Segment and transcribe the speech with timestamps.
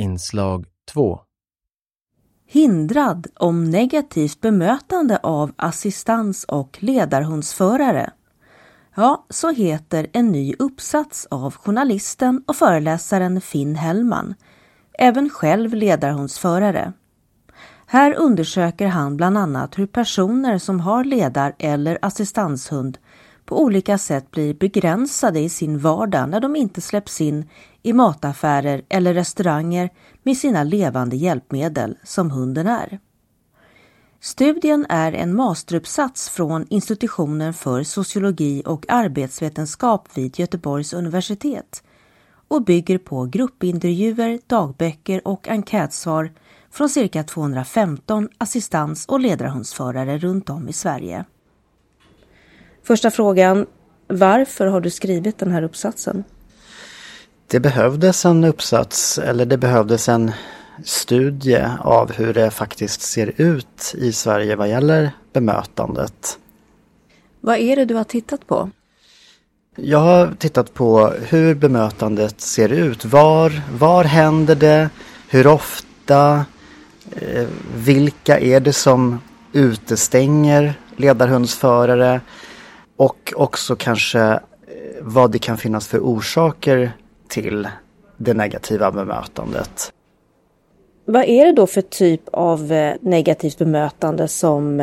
[0.00, 1.20] Inslag 2
[2.46, 8.10] Hindrad om negativt bemötande av assistans och ledarhundsförare.
[8.94, 14.34] Ja, så heter en ny uppsats av journalisten och föreläsaren Finn Hellman,
[14.98, 16.92] även själv ledarhundsförare.
[17.86, 22.98] Här undersöker han bland annat hur personer som har ledar eller assistanshund
[23.50, 27.48] på olika sätt blir begränsade i sin vardag när de inte släpps in
[27.82, 29.90] i mataffärer eller restauranger
[30.22, 32.98] med sina levande hjälpmedel som hunden är.
[34.20, 41.82] Studien är en masteruppsats från institutionen för sociologi och arbetsvetenskap vid Göteborgs universitet
[42.48, 46.32] och bygger på gruppintervjuer, dagböcker och enkätsvar
[46.70, 51.24] från cirka 215 assistans och ledarhundsförare runt om i Sverige.
[52.82, 53.66] Första frågan,
[54.06, 56.24] varför har du skrivit den här uppsatsen?
[57.50, 60.32] Det behövdes en uppsats, eller det behövdes en
[60.84, 66.38] studie av hur det faktiskt ser ut i Sverige vad gäller bemötandet.
[67.40, 68.70] Vad är det du har tittat på?
[69.76, 73.04] Jag har tittat på hur bemötandet ser ut.
[73.04, 74.90] Var, var händer det?
[75.28, 76.44] Hur ofta?
[77.12, 79.18] Eh, vilka är det som
[79.52, 82.20] utestänger ledarhundsförare?
[82.96, 84.38] Och också kanske eh,
[85.00, 86.92] vad det kan finnas för orsaker
[87.30, 87.68] till
[88.16, 89.92] det negativa bemötandet.
[91.04, 94.80] Vad är det då för typ av eh, negativt bemötande som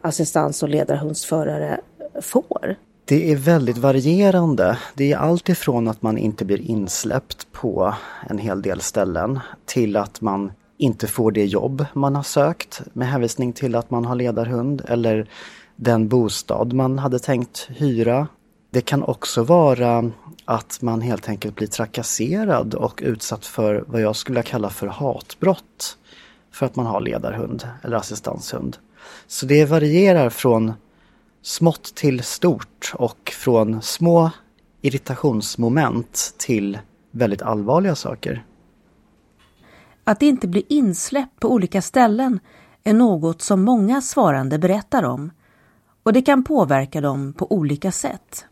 [0.00, 1.80] assistans och ledarhundsförare
[2.22, 2.76] får?
[3.10, 4.78] Det är väldigt varierande.
[4.94, 7.94] Det är allt ifrån att man inte blir insläppt på
[8.28, 13.08] en hel del ställen till att man inte får det jobb man har sökt med
[13.08, 15.28] hänvisning till att man har ledarhund eller
[15.76, 18.28] den bostad man hade tänkt hyra.
[18.70, 20.10] Det kan också vara
[20.50, 25.98] att man helt enkelt blir trakasserad och utsatt för vad jag skulle kalla för hatbrott
[26.50, 28.76] för att man har ledarhund eller assistanshund.
[29.26, 30.72] Så det varierar från
[31.42, 34.30] smått till stort och från små
[34.80, 36.78] irritationsmoment till
[37.10, 38.44] väldigt allvarliga saker.
[40.04, 42.40] Att inte bli insläppt på olika ställen
[42.84, 45.30] är något som många svarande berättar om
[46.02, 48.46] och det kan påverka dem på olika sätt.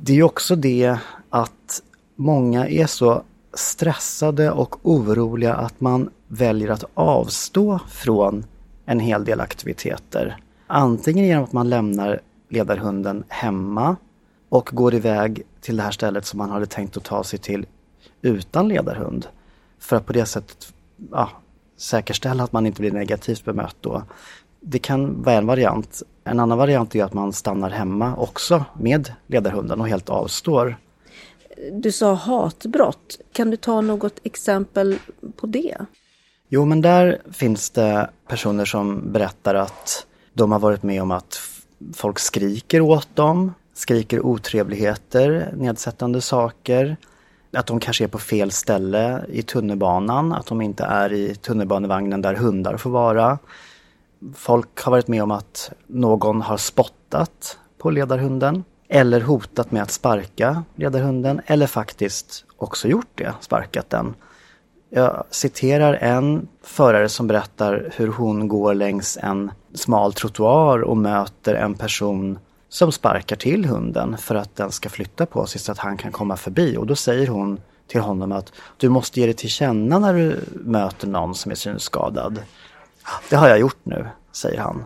[0.00, 0.98] Det är också det
[1.30, 1.82] att
[2.16, 3.22] många är så
[3.54, 8.44] stressade och oroliga att man väljer att avstå från
[8.86, 10.36] en hel del aktiviteter.
[10.66, 13.96] Antingen genom att man lämnar ledarhunden hemma
[14.48, 17.66] och går iväg till det här stället som man hade tänkt att ta sig till
[18.22, 19.26] utan ledarhund.
[19.78, 20.72] För att på det sättet
[21.10, 21.30] ja,
[21.76, 24.02] säkerställa att man inte blir negativt bemött då.
[24.66, 26.02] Det kan vara en variant.
[26.24, 30.76] En annan variant är att man stannar hemma också med ledarhunden och helt avstår.
[31.72, 33.20] Du sa hatbrott.
[33.32, 34.98] Kan du ta något exempel
[35.36, 35.76] på det?
[36.48, 41.40] Jo, men där finns det personer som berättar att de har varit med om att
[41.94, 46.96] folk skriker åt dem, skriker otrevligheter, nedsättande saker.
[47.52, 52.22] Att de kanske är på fel ställe i tunnelbanan, att de inte är i tunnelbanevagnen
[52.22, 53.38] där hundar får vara.
[54.34, 59.90] Folk har varit med om att någon har spottat på ledarhunden eller hotat med att
[59.90, 64.14] sparka ledarhunden eller faktiskt också gjort det, sparkat den.
[64.90, 71.54] Jag citerar en förare som berättar hur hon går längs en smal trottoar och möter
[71.54, 75.78] en person som sparkar till hunden för att den ska flytta på sig så att
[75.78, 76.76] han kan komma förbi.
[76.76, 80.40] Och då säger hon till honom att du måste ge dig till känna när du
[80.52, 82.38] möter någon som är synskadad.
[83.28, 84.84] Det har jag gjort nu, säger han.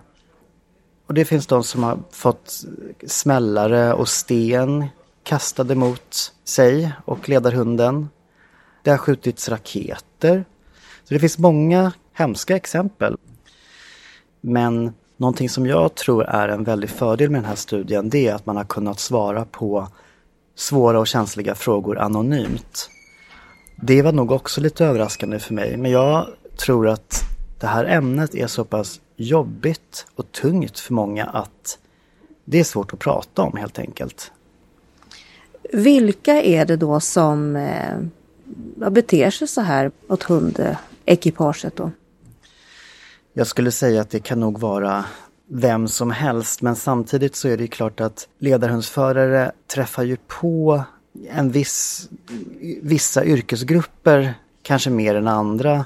[1.07, 2.65] Och det finns de som har fått
[3.07, 4.87] smällare och sten
[5.23, 8.09] kastade mot sig och ledarhunden.
[8.83, 10.45] Det har skjutits raketer.
[11.05, 13.17] Så det finns många hemska exempel.
[14.41, 18.35] Men någonting som jag tror är en väldig fördel med den här studien det är
[18.35, 19.89] att man har kunnat svara på
[20.55, 22.91] svåra och känsliga frågor anonymt.
[23.77, 26.27] Det var nog också lite överraskande för mig men jag
[26.57, 27.28] tror att
[27.61, 31.79] det här ämnet är så pass jobbigt och tungt för många att
[32.45, 34.33] det är svårt att prata om helt enkelt.
[35.73, 41.91] Vilka är det då som eh, beter sig så här åt hundekipaget då?
[43.33, 45.05] Jag skulle säga att det kan nog vara
[45.49, 50.83] vem som helst men samtidigt så är det klart att ledarhundsförare träffar ju på
[51.31, 52.09] en viss,
[52.83, 55.85] vissa yrkesgrupper kanske mer än andra.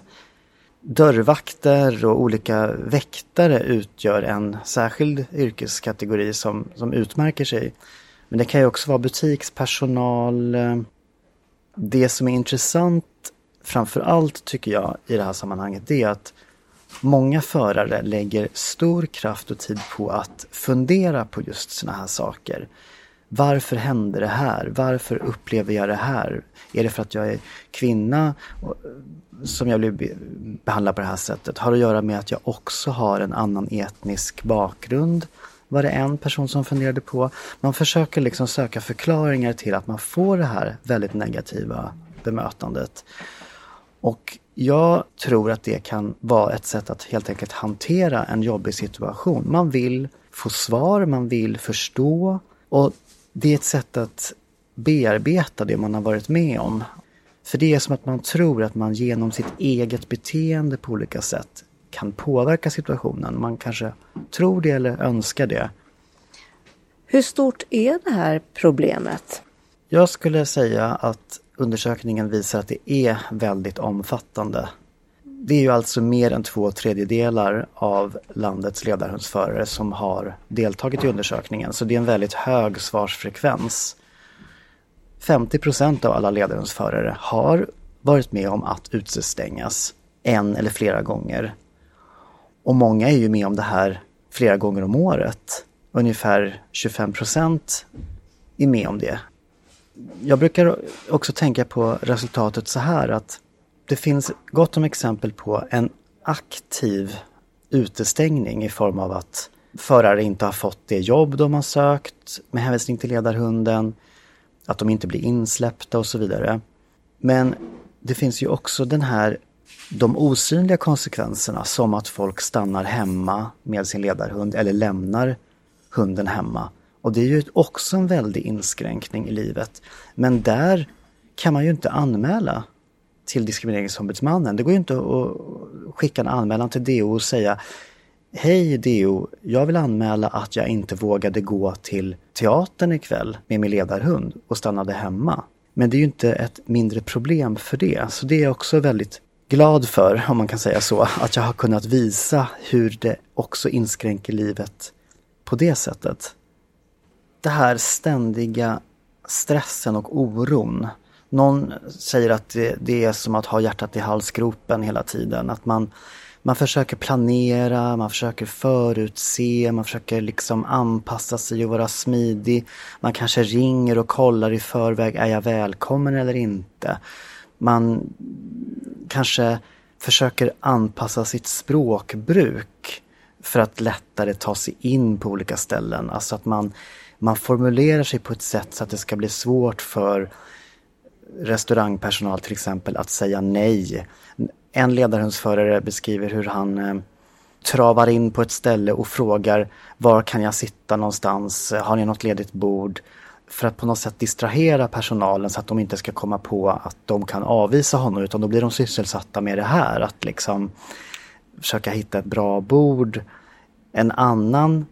[0.85, 7.75] Dörrvakter och olika väktare utgör en särskild yrkeskategori som, som utmärker sig.
[8.29, 10.57] Men det kan ju också vara butikspersonal.
[11.75, 13.05] Det som är intressant
[13.65, 16.35] framför allt tycker jag i det här sammanhanget det är att
[17.01, 22.69] många förare lägger stor kraft och tid på att fundera på just sådana här saker.
[23.35, 24.73] Varför hände det här?
[24.77, 26.45] Varför upplever jag det här?
[26.73, 27.39] Är det för att jag är
[27.71, 28.35] kvinna
[29.45, 30.17] som jag blir
[30.65, 31.59] behandlad på det här sättet?
[31.59, 35.27] Har det att göra med att jag också har en annan etnisk bakgrund?
[35.69, 37.31] Var det en person som funderade på.
[37.61, 41.93] Man försöker liksom söka förklaringar till att man får det här väldigt negativa
[42.25, 43.05] bemötandet.
[44.01, 48.75] Och jag tror att det kan vara ett sätt att helt enkelt hantera en jobbig
[48.75, 49.45] situation.
[49.47, 52.93] Man vill få svar, man vill förstå och
[53.33, 54.33] det är ett sätt att
[54.75, 56.85] bearbeta det man har varit med om.
[57.45, 61.23] För det är som att man tror att man genom sitt eget beteende på olika
[61.23, 63.41] sätt kan påverka situationen.
[63.41, 63.93] Man kanske
[64.31, 65.71] tror det eller önskar det.
[67.07, 69.43] Hur stort är det här problemet?
[69.89, 74.69] Jag skulle säga att undersökningen visar att det är väldigt omfattande.
[75.45, 81.09] Det är ju alltså mer än två tredjedelar av landets ledarhundsförare som har deltagit i
[81.09, 83.97] undersökningen, så det är en väldigt hög svarsfrekvens.
[85.19, 87.67] 50 procent av alla ledarhundsförare har
[88.01, 91.55] varit med om att utestängas en eller flera gånger.
[92.63, 94.01] Och många är ju med om det här
[94.31, 95.67] flera gånger om året.
[95.93, 97.87] Ungefär 25 procent
[98.57, 99.21] är med om det
[100.21, 100.77] jag brukar
[101.11, 103.41] också tänka på resultatet så här att
[103.87, 105.91] det finns gott om exempel på en
[106.23, 107.17] aktiv
[107.71, 112.63] utestängning i form av att förare inte har fått det jobb de har sökt med
[112.63, 113.95] hänvisning till ledarhunden,
[114.67, 116.61] att de inte blir insläppta och så vidare.
[117.19, 117.55] Men
[118.01, 119.39] det finns ju också den här,
[119.91, 125.37] de osynliga konsekvenserna som att folk stannar hemma med sin ledarhund eller lämnar
[125.91, 126.71] hunden hemma
[127.03, 129.83] och det är ju också en väldig inskränkning i livet.
[130.15, 130.89] Men där
[131.35, 132.65] kan man ju inte anmäla
[133.25, 134.57] till Diskrimineringsombudsmannen.
[134.57, 137.61] Det går ju inte att skicka en anmälan till DO och säga
[138.35, 143.71] Hej DO, jag vill anmäla att jag inte vågade gå till teatern ikväll med min
[143.71, 145.45] ledarhund och stannade hemma.
[145.75, 148.13] Men det är ju inte ett mindre problem för det.
[148.13, 151.43] Så det är jag också väldigt glad för, om man kan säga så, att jag
[151.43, 154.93] har kunnat visa hur det också inskränker livet
[155.45, 156.35] på det sättet
[157.43, 158.81] det här ständiga
[159.29, 160.87] stressen och oron.
[161.33, 165.51] Någon säger att det, det, är som att ha hjärtat i halsgropen hela tiden.
[165.51, 165.91] Att man,
[166.43, 172.67] man försöker planera, man försöker förutse, man försöker liksom anpassa sig och vara smidig.
[173.01, 176.99] Man kanske ringer och kollar i förväg, är jag välkommen eller inte?
[177.59, 178.13] Man
[179.09, 179.59] kanske
[179.99, 183.03] försöker anpassa sitt språkbruk
[183.43, 186.11] för att lättare ta sig in på olika ställen.
[186.11, 186.73] Alltså att man
[187.19, 190.31] man formulerar sig på ett sätt så att det ska bli svårt för
[191.41, 194.07] restaurangpersonal till exempel att säga nej.
[194.73, 196.95] En ledarhundsförare beskriver hur han eh,
[197.63, 199.69] travar in på ett ställe och frågar
[199.99, 203.01] var kan jag sitta någonstans, har ni något ledigt bord?
[203.49, 206.97] För att på något sätt distrahera personalen så att de inte ska komma på att
[207.05, 210.71] de kan avvisa honom utan då blir de sysselsatta med det här att liksom
[211.61, 213.21] försöka hitta ett bra bord.
[213.93, 214.87] En annan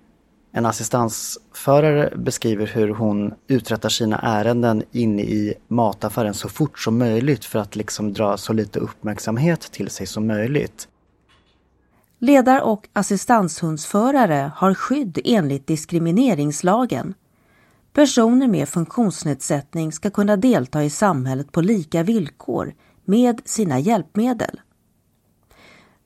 [0.52, 7.44] en assistansförare beskriver hur hon uträttar sina ärenden inne i mataffären så fort som möjligt
[7.44, 10.88] för att liksom dra så lite uppmärksamhet till sig som möjligt.
[12.18, 17.14] Ledar och assistanshundsförare har skydd enligt diskrimineringslagen.
[17.92, 24.60] Personer med funktionsnedsättning ska kunna delta i samhället på lika villkor med sina hjälpmedel.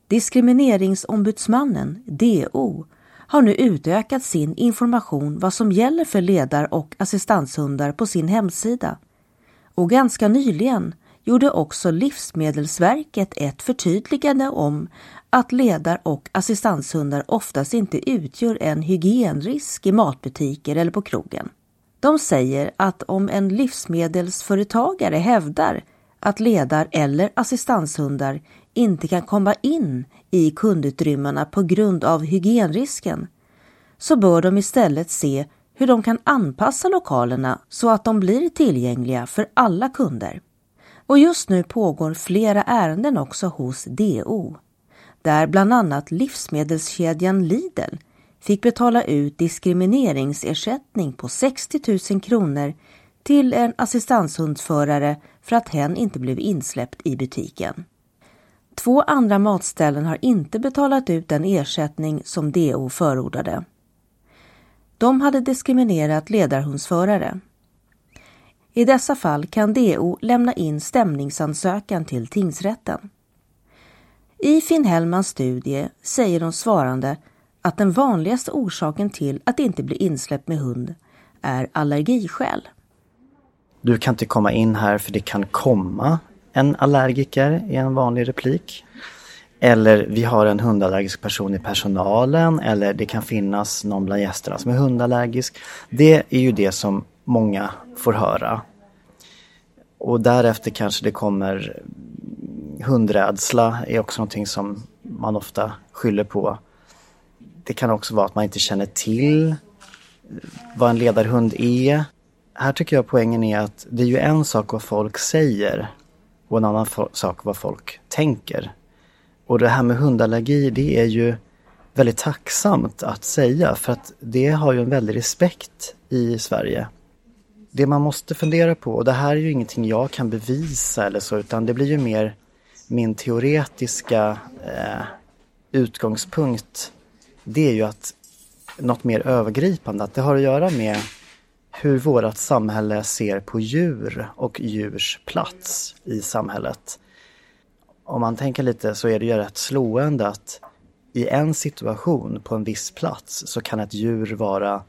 [0.09, 2.87] Diskrimineringsombudsmannen, DO,
[3.35, 8.99] har nu utökat sin information vad som gäller för ledar och assistanshundar på sin hemsida.
[9.75, 14.89] Och ganska nyligen gjorde också Livsmedelsverket ett förtydligande om
[15.31, 21.49] att ledar och assistanshundar oftast inte utgör en hygienrisk i matbutiker eller på krogen.
[22.01, 25.85] De säger att om en livsmedelsföretagare hävdar
[26.21, 28.41] att ledar eller assistanshundar
[28.75, 33.27] inte kan komma in i kundutrymmena på grund av hygienrisken
[33.99, 39.27] så bör de istället se hur de kan anpassa lokalerna så att de blir tillgängliga
[39.27, 40.41] för alla kunder.
[41.07, 44.57] Och just nu pågår flera ärenden också hos DO
[45.23, 47.97] där bland annat livsmedelskedjan Lidl
[48.41, 52.75] fick betala ut diskrimineringsersättning på 60 000 kronor
[53.23, 57.85] till en assistanshundsförare för att hen inte blev insläppt i butiken.
[58.75, 63.65] Två andra matställen har inte betalat ut den ersättning som DO förordade.
[64.99, 67.41] De hade diskriminerat ledarhundsförare.
[68.73, 73.11] I dessa fall kan DO lämna in stämningsansökan till tingsrätten.
[74.39, 77.17] I Finn Hellmans studie säger de svarande
[77.63, 80.95] att den vanligaste orsaken till att inte bli insläppt med hund
[81.43, 82.69] är allergiskäl.
[83.81, 86.19] Du kan inte komma in här för det kan komma
[86.57, 88.85] en allergiker i en vanlig replik.
[89.61, 94.59] Eller vi har en hundallergisk person i personalen eller det kan finnas någon bland gästerna
[94.59, 95.57] som är hundallergisk.
[95.91, 98.61] Det är ju det som många får höra.
[99.99, 101.81] Och därefter kanske det kommer
[102.85, 106.59] hundrädsla är också någonting som man ofta skyller på.
[107.65, 109.55] Det kan också vara att man inte känner till
[110.77, 112.05] vad en ledarhund är.
[112.55, 115.91] Här tycker jag poängen är att det är ju en sak vad folk säger
[116.49, 118.73] och en annan sak vad folk tänker.
[119.47, 121.35] Och det här med hundallergi det är ju
[121.95, 126.87] väldigt tacksamt att säga för att det har ju en väldig respekt i Sverige.
[127.71, 131.21] Det man måste fundera på, och det här är ju ingenting jag kan bevisa eller
[131.21, 132.37] så utan det blir ju mer
[132.89, 135.05] min teoretiska eh,
[135.73, 136.93] utgångspunkt.
[137.45, 138.15] Det är ju att
[138.79, 140.97] något mer övergripande, att det har att göra med
[141.77, 147.01] hur vårt samhälle ser på djur och djurs plats i samhället.
[148.05, 150.61] Om man tänker lite så är det ju rätt slående att
[151.13, 154.83] i en situation på en viss plats så kan ett djur vara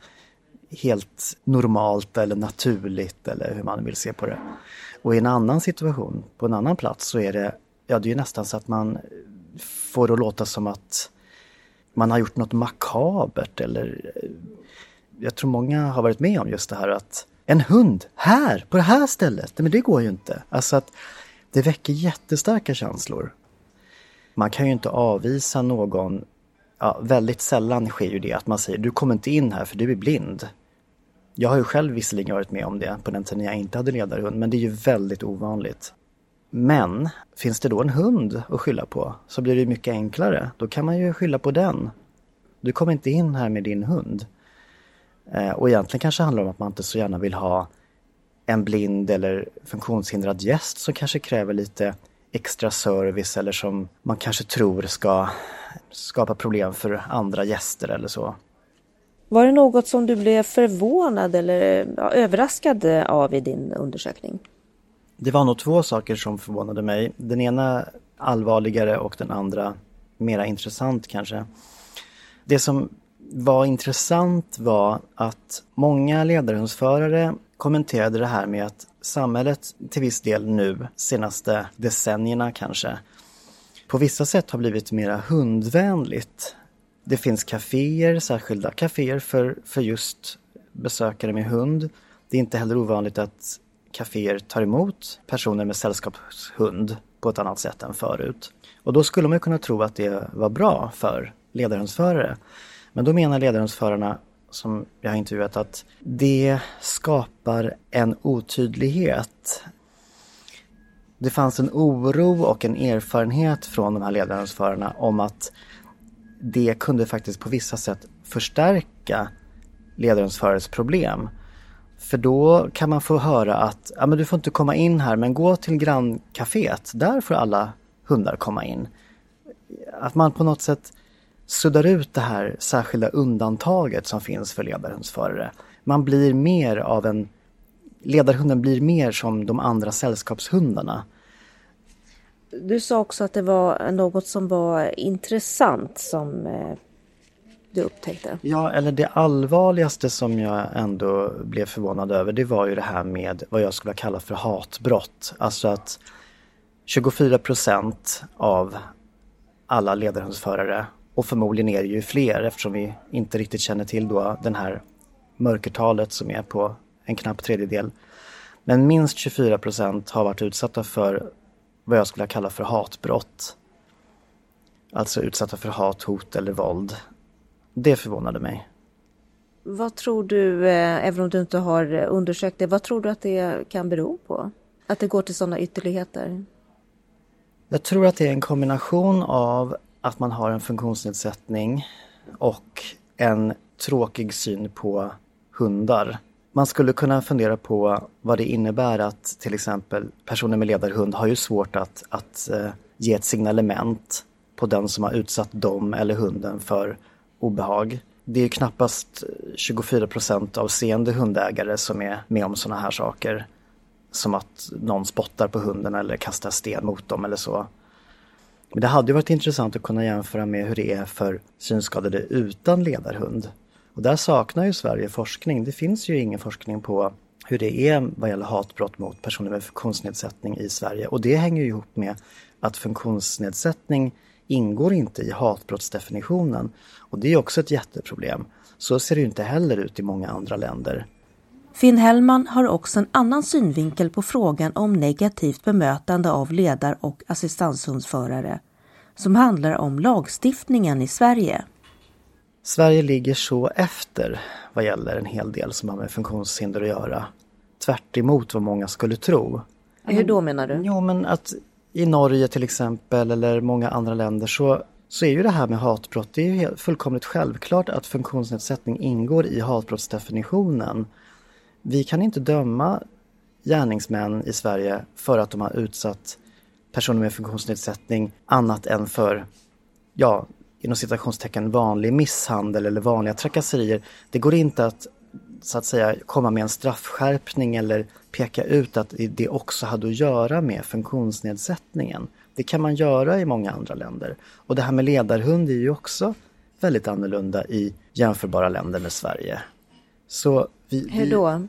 [0.83, 4.39] helt normalt eller naturligt eller hur man vill se på det.
[5.01, 7.55] Och i en annan situation, på en annan plats, så är det,
[7.87, 8.97] ja det är nästan så att man
[9.93, 11.11] får det att låta som att
[11.93, 14.29] man har gjort något makabert eller eh,
[15.19, 18.77] jag tror många har varit med om just det här att en hund här, på
[18.77, 20.43] det här stället, men det går ju inte.
[20.49, 20.91] Alltså att
[21.51, 23.33] det väcker jättestarka känslor.
[24.33, 26.25] Man kan ju inte avvisa någon,
[26.79, 29.77] ja, väldigt sällan sker ju det att man säger du kommer inte in här för
[29.77, 30.47] du är blind.
[31.35, 33.91] Jag har ju själv visserligen varit med om det på den tiden jag inte hade
[33.91, 35.93] ledarhund, men det är ju väldigt ovanligt.
[36.49, 40.51] Men finns det då en hund att skylla på så blir det mycket enklare.
[40.57, 41.89] Då kan man ju skylla på den.
[42.61, 44.25] Du kommer inte in här med din hund.
[45.31, 47.67] Eh, och egentligen kanske handlar det om att man inte så gärna vill ha
[48.45, 51.95] en blind eller funktionshindrad gäst som kanske kräver lite
[52.31, 55.29] extra service eller som man kanske tror ska
[55.91, 58.35] skapa problem för andra gäster eller så.
[59.29, 64.39] Var det något som du blev förvånad eller ja, överraskad av i din undersökning?
[65.17, 67.11] Det var nog två saker som förvånade mig.
[67.17, 67.85] Den ena
[68.17, 69.73] allvarligare och den andra
[70.17, 71.45] mera intressant kanske.
[72.43, 72.89] Det som
[73.31, 80.45] var intressant var att många ledarhundsförare kommenterade det här med att samhället till viss del
[80.45, 82.97] nu, senaste decennierna kanske,
[83.87, 86.55] på vissa sätt har blivit mera hundvänligt.
[87.03, 90.39] Det finns kaféer, särskilda kaféer för, för just
[90.71, 91.89] besökare med hund.
[92.29, 93.59] Det är inte heller ovanligt att
[93.91, 98.53] kaféer tar emot personer med sällskapshund på ett annat sätt än förut.
[98.83, 102.37] Och då skulle man kunna tro att det var bra för ledarhundsförare.
[102.95, 104.17] Men då menar ledarhundsförarna
[104.49, 109.63] som jag har intervjuat att det skapar en otydlighet.
[111.17, 115.51] Det fanns en oro och en erfarenhet från de här ledarhundsförarna om att
[116.41, 119.29] det kunde faktiskt på vissa sätt förstärka
[119.95, 121.29] ledarhundsförares problem.
[121.97, 125.15] För då kan man få höra att ja, men du får inte komma in här
[125.15, 127.73] men gå till grannkaféet, där får alla
[128.07, 128.87] hundar komma in.
[130.01, 130.93] Att man på något sätt
[131.45, 135.51] suddar ut det här särskilda undantaget som finns för ledarhundsförare.
[135.83, 137.29] Man blir mer av en...
[138.01, 141.03] Ledarhunden blir mer som de andra sällskapshundarna.
[142.61, 146.77] Du sa också att det var något som var intressant som eh,
[147.71, 148.37] du upptäckte.
[148.41, 153.03] Ja, eller det allvarligaste som jag ändå blev förvånad över det var ju det här
[153.03, 155.33] med vad jag skulle kalla för hatbrott.
[155.37, 155.99] Alltså att
[156.85, 158.77] 24 procent av
[159.67, 160.85] alla ledarhundsförare
[161.15, 164.81] och förmodligen är det ju fler eftersom vi inte riktigt känner till då den här
[165.37, 167.91] mörkertalet som är på en knapp tredjedel.
[168.63, 171.31] Men minst 24 procent har varit utsatta för
[171.83, 173.57] vad jag skulle kalla för hatbrott.
[174.91, 176.95] Alltså utsatta för hat, hot eller våld.
[177.73, 178.67] Det förvånade mig.
[179.63, 183.21] Vad tror du, eh, även om du inte har undersökt det, vad tror du att
[183.21, 184.51] det kan bero på?
[184.87, 186.45] Att det går till sådana ytterligheter?
[187.69, 191.85] Jag tror att det är en kombination av att man har en funktionsnedsättning
[192.37, 192.83] och
[193.17, 193.53] en
[193.85, 195.11] tråkig syn på
[195.51, 196.17] hundar.
[196.51, 201.27] Man skulle kunna fundera på vad det innebär att till exempel personer med ledarhund har
[201.27, 206.15] ju svårt att, att eh, ge ett signalement på den som har utsatt dem eller
[206.15, 206.97] hunden för
[207.39, 207.99] obehag.
[208.25, 209.23] Det är knappast
[209.55, 213.45] 24 procent av seende hundägare som är med om sådana här saker.
[214.11, 217.67] som att någon spottar på hunden eller kastar sten mot dem eller så.
[218.75, 222.83] Men det hade varit intressant att kunna jämföra med hur det är för synskadade utan
[222.83, 223.49] ledarhund.
[223.93, 225.63] Och där saknar ju Sverige forskning.
[225.63, 227.13] Det finns ju ingen forskning på
[227.47, 231.07] hur det är vad gäller hatbrott mot personer med funktionsnedsättning i Sverige.
[231.07, 232.15] Och det hänger ju ihop med
[232.59, 234.11] att funktionsnedsättning
[234.47, 236.71] ingår inte i hatbrottsdefinitionen.
[236.97, 238.45] Och det är också ett jätteproblem.
[238.77, 241.05] Så ser det ju inte heller ut i många andra länder.
[241.75, 247.23] Finn Hellman har också en annan synvinkel på frågan om negativt bemötande av ledar och
[247.27, 248.59] assistanshundsförare
[249.15, 251.65] som handlar om lagstiftningen i Sverige.
[252.63, 254.41] Sverige ligger så efter
[254.73, 257.25] vad gäller en hel del som har med funktionshinder att göra.
[257.85, 258.17] Tvärt
[258.53, 259.61] vad många skulle tro.
[260.03, 260.81] Hur då menar du?
[260.83, 261.53] Jo men att
[261.93, 265.79] i Norge till exempel eller många andra länder så, så är ju det här med
[265.79, 271.05] hatbrott, det är ju fullkomligt självklart att funktionsnedsättning ingår i hatbrottsdefinitionen.
[271.87, 273.03] Vi kan inte döma
[273.63, 276.37] gärningsmän i Sverige för att de har utsatt
[276.91, 279.45] personer med funktionsnedsättning annat än för,
[280.13, 280.47] ja,
[280.79, 284.01] inom citationstecken vanlig misshandel eller vanliga trakasserier.
[284.29, 285.07] Det går inte att
[285.61, 290.19] så att säga komma med en straffskärpning eller peka ut att det också hade att
[290.19, 292.27] göra med funktionsnedsättningen.
[292.55, 294.35] Det kan man göra i många andra länder.
[294.43, 296.33] Och det här med ledarhund är ju också
[296.79, 299.61] väldigt annorlunda i jämförbara länder med Sverige.
[300.27, 301.67] Så vi, Hur då?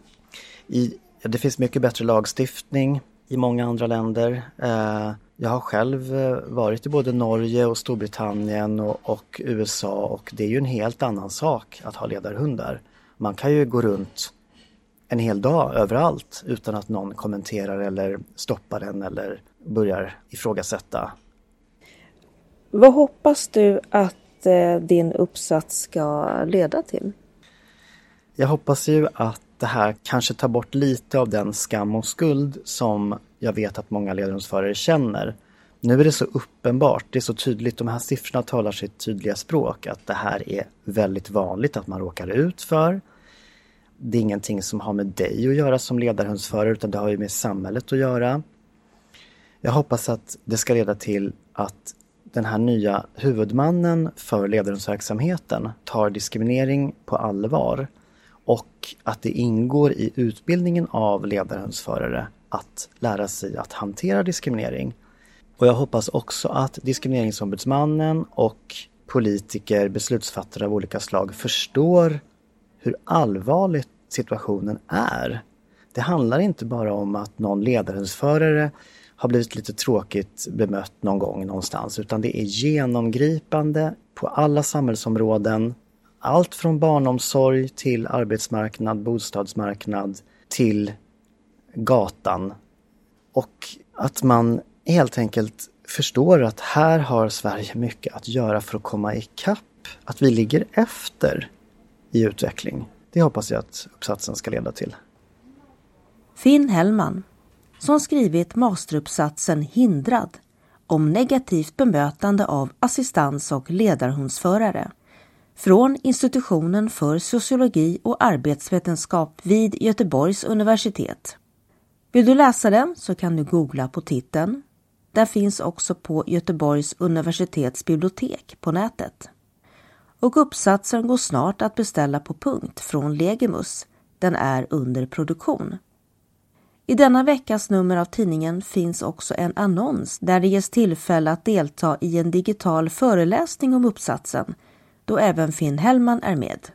[0.67, 4.43] I, det finns mycket bättre lagstiftning i många andra länder.
[4.59, 10.31] Eh, jag har själv eh, varit i både Norge och Storbritannien och, och, USA och
[10.37, 12.81] det är ju en helt annan sak att ha ledarhundar.
[13.17, 14.33] Man kan ju gå runt
[15.09, 21.13] en hel dag överallt utan att någon kommenterar eller stoppar den eller börjar ifrågasätta.
[22.71, 27.13] Vad hoppas du att eh, din uppsats ska leda till?
[28.39, 32.59] Jag hoppas ju att det här kanske tar bort lite av den skam och skuld
[32.65, 35.35] som jag vet att många ledarhundsförare känner.
[35.81, 39.35] Nu är det så uppenbart, det är så tydligt, de här siffrorna talar sitt tydliga
[39.35, 43.01] språk att det här är väldigt vanligt att man råkar ut för.
[43.99, 47.19] Det är ingenting som har med dig att göra som ledarhundsförare utan det har ju
[47.19, 48.43] med samhället att göra.
[49.61, 56.11] Jag hoppas att det ska leda till att den här nya huvudmannen för ledarhundsverksamheten tar
[56.11, 57.89] diskriminering på allvar
[58.47, 64.95] och att det ingår i utbildningen av ledarhundsförare att lära sig att hantera diskriminering.
[65.57, 68.75] Och jag hoppas också att Diskrimineringsombudsmannen och
[69.07, 72.21] politiker, beslutsfattare av olika slag förstår
[72.79, 75.43] hur allvarlig situationen är.
[75.95, 78.71] Det handlar inte bara om att någon ledarhundsförare
[79.17, 85.75] har blivit lite tråkigt bemött någon gång någonstans utan det är genomgripande på alla samhällsområden.
[86.19, 90.93] Allt från barnomsorg till arbetsmarknad, bostadsmarknad till
[91.75, 92.55] gatan.
[93.33, 98.83] Och att man helt enkelt förstår att här har Sverige mycket att göra för att
[98.83, 99.59] komma ikapp.
[100.05, 101.51] Att vi ligger efter
[102.11, 102.89] i utveckling.
[103.13, 104.97] Det hoppas jag att uppsatsen ska leda till.
[106.35, 107.23] Finn Hellman,
[107.79, 110.39] som skrivit masteruppsatsen Hindrad
[110.87, 114.91] om negativt bemötande av assistans och ledarhundsförare
[115.57, 121.37] från institutionen för sociologi och arbetsvetenskap vid Göteborgs universitet.
[122.13, 124.63] Vill du läsa den så kan du googla på titeln.
[125.13, 129.29] Den finns också på Göteborgs universitets bibliotek på nätet.
[130.21, 133.87] Och uppsatsen går snart att beställa på punkt från Legimus.
[134.19, 135.77] Den är under produktion.
[136.87, 141.45] I denna veckas nummer av tidningen finns också en annons där det ges tillfälle att
[141.45, 144.55] delta i en digital föreläsning om uppsatsen,
[145.07, 146.69] då även Finn Hellman är med.